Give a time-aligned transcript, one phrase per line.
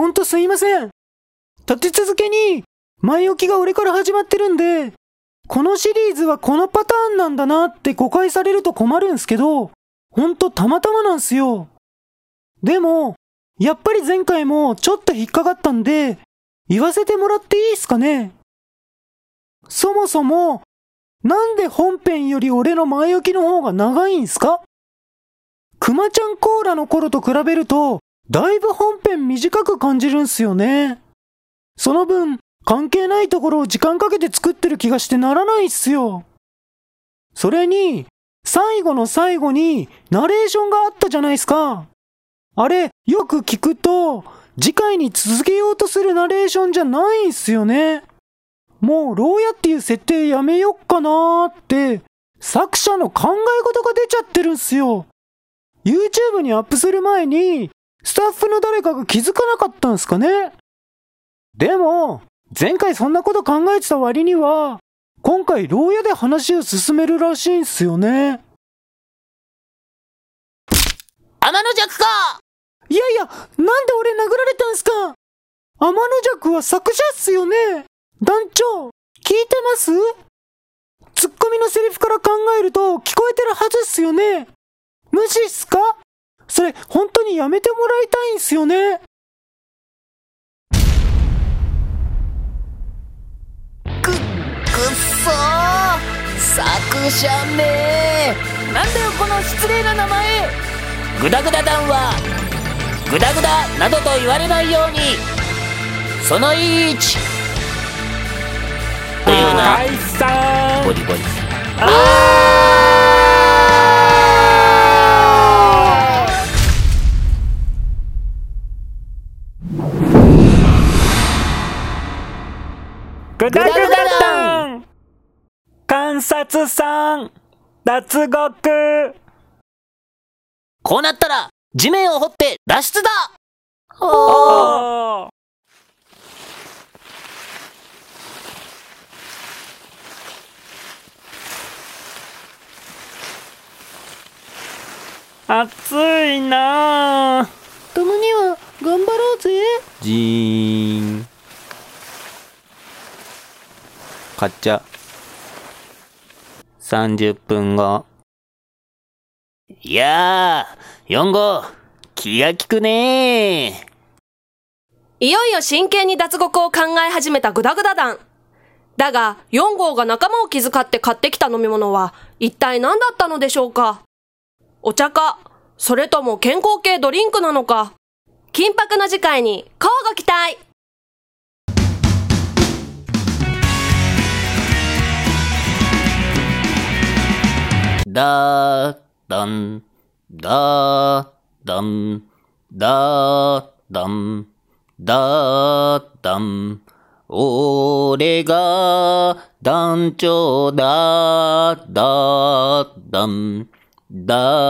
[0.00, 0.88] ほんとすいません。
[1.68, 2.64] 立て続けに、
[3.02, 4.94] 前置きが俺から始まってるんで、
[5.46, 9.70] このシリーズはこのパターンなんだなって誤解されると困るんすけど、
[10.10, 11.68] ほんとたまたまなんすよ。
[12.62, 13.16] でも、
[13.58, 16.18] やっぱり前回もちょっと引っかかったんで、
[16.66, 18.32] 言わせてもらっていいっすかね
[19.68, 20.62] そもそも、
[21.22, 24.62] なんで本編より俺の前置きの方が長いんすか？
[25.78, 28.00] くまちゃんコーラの頃と比べると、
[28.30, 31.02] だいぶ本編短く感じるんすよね。
[31.76, 36.24] その分、関係ないところを時間かけて作ってる気がしてならないっすよ。
[37.34, 38.06] それに、
[38.44, 41.86] 最後の最後にナレーションがあったじゃないですか。
[42.54, 44.24] あれ、よく聞くと、
[44.60, 48.04] 次回に続けようとするナレーションじゃないんすよね。
[48.80, 52.02] もう、牢屋っていう設定やめよっかなーって、
[52.38, 55.06] 作者の考え事が出ちゃってるんすよ。
[55.84, 57.70] YouTube にアップする前に、
[58.02, 60.52] スタッフの誰かが気づかなかったんすかね？
[61.56, 62.22] でも、
[62.58, 64.80] 前回そんなこと考えてた割には、
[65.22, 68.40] 今回牢屋で話を進めるらしいんすよね。
[71.40, 72.40] 天の弱か！
[72.88, 73.32] いやいや、な
[73.82, 74.90] んで俺殴られたんすか？
[75.78, 77.56] 天の弱は作者っすよね？
[78.22, 78.90] 団長、
[79.24, 79.90] 聞いてます？
[81.14, 84.48] ツッコミのセリフから考えると聞こえてるはずっすよね？
[85.10, 85.78] 無視っすか？
[86.50, 89.00] それ、本当にやめてもらいたいんすよね？
[94.02, 94.14] く、くっ
[95.24, 95.34] そー
[96.38, 98.34] 作者め
[98.74, 100.48] なんだよこの失礼な名前。
[101.22, 102.12] グダグダ団は
[103.10, 104.98] グダグダなどと言われないように。
[106.26, 106.96] その1
[109.24, 112.39] というな解散ボディボディ
[123.40, 123.88] グダグダ
[124.20, 124.84] ダン
[125.86, 127.30] 観察さん
[127.86, 129.14] 脱獄
[130.82, 133.08] こうなったら地面を掘って脱出だ
[133.98, 135.30] おー
[145.48, 145.92] 暑
[146.26, 147.48] いなあ
[147.94, 149.50] たまには頑張ろうぜ
[150.02, 150.39] ジー
[154.40, 154.80] 買っちゃ
[156.80, 158.06] 30分後。
[159.82, 161.62] いやー4号。
[162.14, 163.86] 気が利くね
[165.20, 168.18] いよいよ真剣に脱獄を考え始めたグダグダ団。
[168.96, 174.00] だが、4号が仲間を気遣って買ってきた飲み物は、一体何だったのでしょうか？
[174.80, 175.38] お茶か、
[175.76, 177.92] それとも健康系ドリンクなのか？
[178.54, 180.56] 緊迫の次回に、乞うご期待。
[188.12, 188.96] だー
[189.28, 189.82] だん
[190.32, 191.26] だー
[191.64, 192.22] だん
[192.72, 194.46] だーだん
[195.00, 196.80] だーだん
[197.28, 203.68] 俺が団長だだだん
[204.10, 204.60] だ